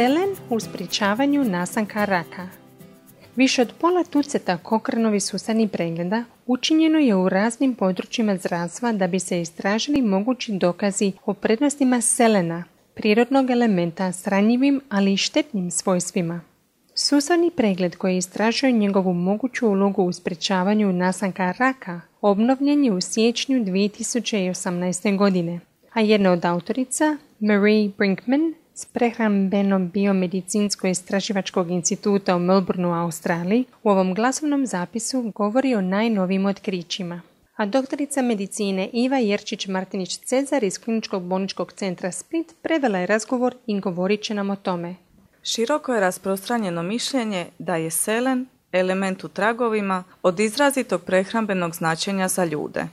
Selen 0.00 0.36
u 0.50 0.60
sprječavanju 0.60 1.44
nastanka 1.44 2.04
raka. 2.04 2.48
Više 3.36 3.62
od 3.62 3.72
pola 3.80 4.04
tuceta 4.04 4.56
Kokrenovih 4.56 5.22
sustavnih 5.22 5.70
pregleda 5.70 6.24
učinjeno 6.46 6.98
je 6.98 7.14
u 7.14 7.28
raznim 7.28 7.74
područjima 7.74 8.36
zdravstva 8.36 8.92
da 8.92 9.06
bi 9.06 9.18
se 9.18 9.40
istražili 9.40 10.02
mogući 10.02 10.52
dokazi 10.52 11.12
o 11.26 11.34
prednostima 11.34 12.00
selena, 12.00 12.64
prirodnog 12.94 13.50
elementa 13.50 14.12
s 14.12 14.26
ranjivim, 14.26 14.80
ali 14.88 15.12
i 15.12 15.16
štetnim 15.16 15.70
svojstvima. 15.70 16.40
Sustavni 16.94 17.50
pregled 17.50 17.96
koji 17.96 18.16
istražuje 18.16 18.72
njegovu 18.72 19.12
moguću 19.14 19.68
ulogu 19.68 20.02
u 20.02 20.12
sprječavanju 20.12 20.92
nastanka 20.92 21.54
raka 21.58 22.00
obnovljen 22.20 22.84
je 22.84 22.92
u 22.92 23.00
siječnju 23.00 23.64
2018. 23.64 25.16
godine, 25.16 25.60
a 25.92 26.00
jedna 26.00 26.32
od 26.32 26.44
autorica, 26.44 27.16
Marie 27.40 27.90
Brinkman, 27.98 28.54
s 28.80 28.84
prehrambenom 28.84 29.90
biomedicinsko-istraživačkog 29.92 31.70
instituta 31.70 32.36
u 32.36 32.38
Melbourneu, 32.38 32.92
Australiji, 32.92 33.64
u 33.82 33.90
ovom 33.90 34.14
glasovnom 34.14 34.66
zapisu 34.66 35.32
govori 35.34 35.74
o 35.74 35.80
najnovim 35.80 36.46
otkrićima. 36.46 37.20
A 37.56 37.66
doktorica 37.66 38.22
medicine 38.22 38.88
Iva 38.92 39.16
Jerčić-Martinić-Cezar 39.16 40.64
iz 40.64 40.78
Kliničkog 40.78 41.22
bolničkog 41.22 41.72
centra 41.72 42.12
Split 42.12 42.54
prevela 42.62 42.98
je 42.98 43.06
razgovor 43.06 43.54
i 43.66 43.80
govorit 43.80 44.22
će 44.22 44.34
nam 44.34 44.50
o 44.50 44.56
tome. 44.56 44.94
Široko 45.42 45.94
je 45.94 46.00
rasprostranjeno 46.00 46.82
mišljenje 46.82 47.46
da 47.58 47.76
je 47.76 47.90
selen, 47.90 48.46
element 48.72 49.24
u 49.24 49.28
tragovima, 49.28 50.04
od 50.22 50.40
izrazitog 50.40 51.02
prehrambenog 51.02 51.74
značenja 51.74 52.28
za 52.28 52.44
ljude. 52.44 52.88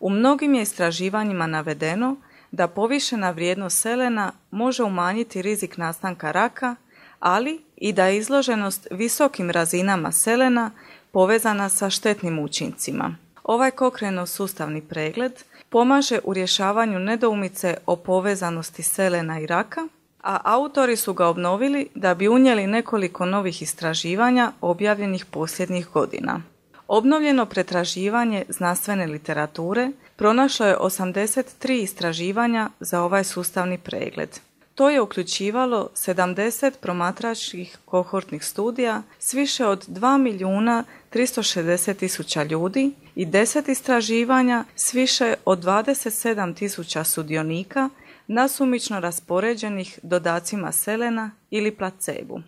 U 0.00 0.10
mnogim 0.10 0.54
je 0.54 0.62
istraživanjima 0.62 1.46
navedeno 1.46 2.16
da 2.50 2.68
povišena 2.68 3.30
vrijednost 3.30 3.78
selena 3.80 4.32
može 4.50 4.82
umanjiti 4.82 5.42
rizik 5.42 5.76
nastanka 5.76 6.32
raka, 6.32 6.76
ali 7.20 7.60
i 7.76 7.92
da 7.92 8.06
je 8.06 8.16
izloženost 8.16 8.86
visokim 8.90 9.50
razinama 9.50 10.12
selena 10.12 10.70
povezana 11.12 11.68
sa 11.68 11.90
štetnim 11.90 12.38
učincima. 12.38 13.16
Ovaj 13.44 13.70
kokreno 13.70 14.26
sustavni 14.26 14.82
pregled 14.82 15.32
pomaže 15.68 16.18
u 16.24 16.34
rješavanju 16.34 16.98
nedoumice 16.98 17.76
o 17.86 17.96
povezanosti 17.96 18.82
selena 18.82 19.40
i 19.40 19.46
raka, 19.46 19.88
a 20.22 20.40
autori 20.44 20.96
su 20.96 21.14
ga 21.14 21.26
obnovili 21.26 21.88
da 21.94 22.14
bi 22.14 22.28
unijeli 22.28 22.66
nekoliko 22.66 23.26
novih 23.26 23.62
istraživanja 23.62 24.52
objavljenih 24.60 25.24
posljednjih 25.24 25.88
godina. 25.88 26.40
Obnovljeno 26.88 27.46
pretraživanje 27.46 28.44
znanstvene 28.48 29.06
literature 29.06 29.90
pronašlo 30.16 30.66
je 30.66 30.76
83 30.76 31.82
istraživanja 31.82 32.70
za 32.80 33.02
ovaj 33.02 33.24
sustavni 33.24 33.78
pregled. 33.78 34.40
To 34.74 34.90
je 34.90 35.00
uključivalo 35.00 35.90
70 35.94 36.72
promatračkih 36.80 37.78
kohortnih 37.84 38.44
studija 38.44 39.02
s 39.18 39.34
više 39.34 39.66
od 39.66 39.88
2 39.88 40.18
milijuna 40.18 40.84
360 41.12 41.96
tisuća 41.96 42.42
ljudi 42.42 42.92
i 43.14 43.26
10 43.26 43.70
istraživanja 43.70 44.64
s 44.76 44.94
više 44.94 45.34
od 45.44 45.64
27 45.64 46.54
tisuća 46.54 47.04
sudionika 47.04 47.88
nasumično 48.26 49.00
raspoređenih 49.00 49.98
dodacima 50.02 50.72
selena 50.72 51.30
ili 51.50 51.70
placebu. 51.70 52.40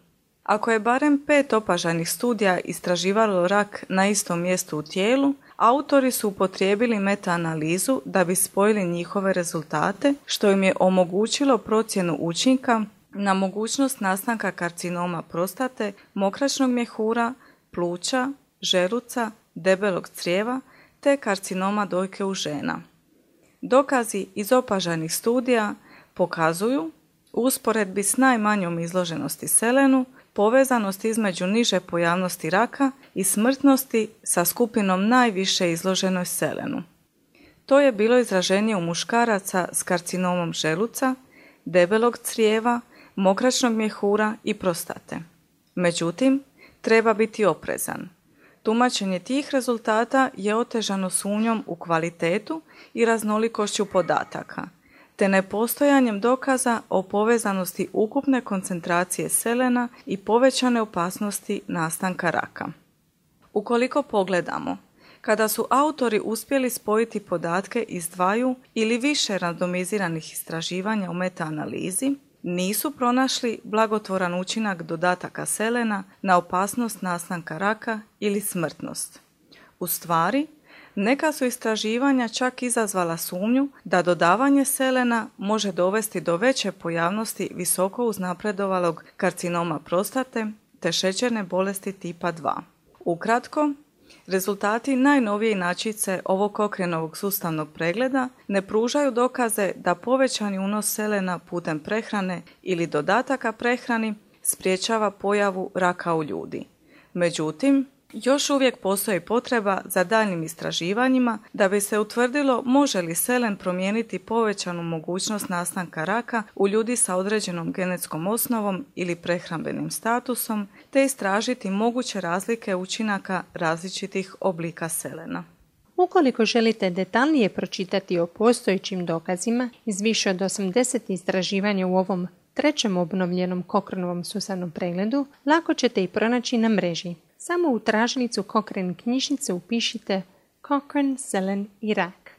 Ako 0.50 0.70
je 0.70 0.78
barem 0.78 1.18
pet 1.26 1.52
opažanih 1.52 2.10
studija 2.10 2.58
istraživalo 2.64 3.48
rak 3.48 3.84
na 3.88 4.08
istom 4.08 4.40
mjestu 4.40 4.78
u 4.78 4.82
tijelu, 4.82 5.34
autori 5.56 6.10
su 6.10 6.28
upotrijebili 6.28 6.98
metaanalizu 6.98 8.00
da 8.04 8.24
bi 8.24 8.34
spojili 8.34 8.84
njihove 8.84 9.32
rezultate, 9.32 10.14
što 10.26 10.50
im 10.50 10.62
je 10.62 10.74
omogućilo 10.80 11.58
procjenu 11.58 12.16
učinka 12.20 12.82
na 13.10 13.34
mogućnost 13.34 14.00
nastanka 14.00 14.52
karcinoma 14.52 15.22
prostate, 15.22 15.92
mokračnog 16.14 16.70
mjehura, 16.70 17.34
pluća, 17.70 18.28
želuca, 18.62 19.30
debelog 19.54 20.08
crijeva 20.08 20.60
te 21.00 21.16
karcinoma 21.16 21.86
dojke 21.86 22.24
u 22.24 22.34
žena. 22.34 22.82
Dokazi 23.60 24.26
iz 24.34 24.52
opažanih 24.52 25.14
studija 25.14 25.74
pokazuju 26.14 26.90
usporedbi 27.32 28.02
s 28.02 28.16
najmanjom 28.16 28.78
izloženosti 28.78 29.48
selenu 29.48 30.04
povezanost 30.32 31.04
između 31.04 31.46
niže 31.46 31.80
pojavnosti 31.80 32.50
raka 32.50 32.90
i 33.14 33.24
smrtnosti 33.24 34.08
sa 34.22 34.44
skupinom 34.44 35.08
najviše 35.08 35.72
izloženoj 35.72 36.24
selenu. 36.24 36.82
To 37.66 37.80
je 37.80 37.92
bilo 37.92 38.18
izraženije 38.18 38.76
u 38.76 38.80
muškaraca 38.80 39.68
s 39.72 39.82
karcinomom 39.82 40.52
želuca, 40.52 41.14
debelog 41.64 42.18
crijeva, 42.18 42.80
mokračnog 43.16 43.72
mjehura 43.72 44.34
i 44.44 44.54
prostate. 44.54 45.16
Međutim, 45.74 46.42
treba 46.80 47.14
biti 47.14 47.44
oprezan. 47.44 48.08
Tumačenje 48.62 49.18
tih 49.18 49.48
rezultata 49.52 50.30
je 50.36 50.56
otežano 50.56 51.10
sumnjom 51.10 51.64
u 51.66 51.76
kvalitetu 51.76 52.62
i 52.94 53.04
raznolikošću 53.04 53.84
podataka– 53.84 54.68
te 55.20 55.28
nepostojanjem 55.28 56.20
dokaza 56.20 56.80
o 56.88 57.02
povezanosti 57.02 57.88
ukupne 57.92 58.40
koncentracije 58.40 59.28
selena 59.28 59.88
i 60.06 60.16
povećane 60.16 60.80
opasnosti 60.80 61.60
nastanka 61.66 62.30
raka. 62.30 62.68
Ukoliko 63.52 64.02
pogledamo, 64.02 64.76
kada 65.20 65.48
su 65.48 65.66
autori 65.70 66.20
uspjeli 66.24 66.70
spojiti 66.70 67.20
podatke 67.20 67.84
iz 67.88 68.08
dvaju 68.08 68.54
ili 68.74 68.98
više 68.98 69.38
randomiziranih 69.38 70.32
istraživanja 70.32 71.10
u 71.10 71.14
metaanalizi, 71.14 72.16
nisu 72.42 72.90
pronašli 72.90 73.60
blagotvoran 73.64 74.40
učinak 74.40 74.82
dodataka 74.82 75.46
selena 75.46 76.04
na 76.22 76.36
opasnost 76.36 77.02
nastanka 77.02 77.58
raka 77.58 78.00
ili 78.20 78.40
smrtnost. 78.40 79.20
U 79.80 79.86
stvari, 79.86 80.46
neka 80.94 81.32
su 81.32 81.44
istraživanja 81.44 82.28
čak 82.28 82.62
izazvala 82.62 83.16
sumnju 83.16 83.68
da 83.84 84.02
dodavanje 84.02 84.64
selena 84.64 85.26
može 85.36 85.72
dovesti 85.72 86.20
do 86.20 86.36
veće 86.36 86.72
pojavnosti 86.72 87.50
visoko 87.54 88.04
uznapredovalog 88.04 89.04
karcinoma 89.16 89.78
prostate 89.78 90.46
te 90.80 90.92
šećerne 90.92 91.42
bolesti 91.42 91.92
tipa 91.92 92.32
2. 92.32 92.60
Ukratko, 93.04 93.72
Rezultati 94.26 94.96
najnovije 94.96 95.52
inačice 95.52 96.20
ovog 96.24 96.60
okrenovog 96.60 97.16
sustavnog 97.16 97.68
pregleda 97.74 98.28
ne 98.48 98.62
pružaju 98.62 99.10
dokaze 99.10 99.72
da 99.76 99.94
povećani 99.94 100.58
unos 100.58 100.94
selena 100.94 101.38
putem 101.38 101.78
prehrane 101.78 102.42
ili 102.62 102.86
dodataka 102.86 103.52
prehrani 103.52 104.14
spriječava 104.42 105.10
pojavu 105.10 105.70
raka 105.74 106.14
u 106.14 106.24
ljudi. 106.24 106.64
Međutim, 107.12 107.86
još 108.12 108.50
uvijek 108.50 108.76
postoji 108.76 109.20
potreba 109.20 109.80
za 109.84 110.04
daljnim 110.04 110.42
istraživanjima 110.42 111.38
da 111.52 111.68
bi 111.68 111.80
se 111.80 111.98
utvrdilo 111.98 112.62
može 112.66 113.02
li 113.02 113.14
selen 113.14 113.56
promijeniti 113.56 114.18
povećanu 114.18 114.82
mogućnost 114.82 115.48
nastanka 115.48 116.04
raka 116.04 116.42
u 116.54 116.68
ljudi 116.68 116.96
sa 116.96 117.16
određenom 117.16 117.72
genetskom 117.72 118.26
osnovom 118.26 118.84
ili 118.94 119.16
prehrambenim 119.16 119.90
statusom, 119.90 120.68
te 120.90 121.04
istražiti 121.04 121.70
moguće 121.70 122.20
razlike 122.20 122.74
učinaka 122.74 123.42
različitih 123.54 124.36
oblika 124.40 124.88
selena. 124.88 125.44
Ukoliko 125.96 126.44
želite 126.44 126.90
detaljnije 126.90 127.48
pročitati 127.48 128.18
o 128.18 128.26
postojećim 128.26 129.06
dokazima 129.06 129.70
iz 129.84 130.00
više 130.00 130.30
od 130.30 130.36
80 130.36 131.00
istraživanja 131.08 131.86
u 131.86 131.96
ovom 131.96 132.28
trećem 132.54 132.96
obnovljenom 132.96 133.62
Kokrnovom 133.62 134.24
sustavnom 134.24 134.70
pregledu, 134.70 135.26
lako 135.46 135.74
ćete 135.74 136.02
ih 136.02 136.10
pronaći 136.10 136.58
na 136.58 136.68
mreži 136.68 137.14
samo 137.42 137.68
u 137.68 137.78
tražnicu 137.78 138.42
Cochrane 138.42 138.94
knjižnice 138.94 139.52
upišite 139.52 140.22
Cochrane, 140.68 141.18
Selen 141.18 141.66
i 141.80 141.94
rak. 141.94 142.30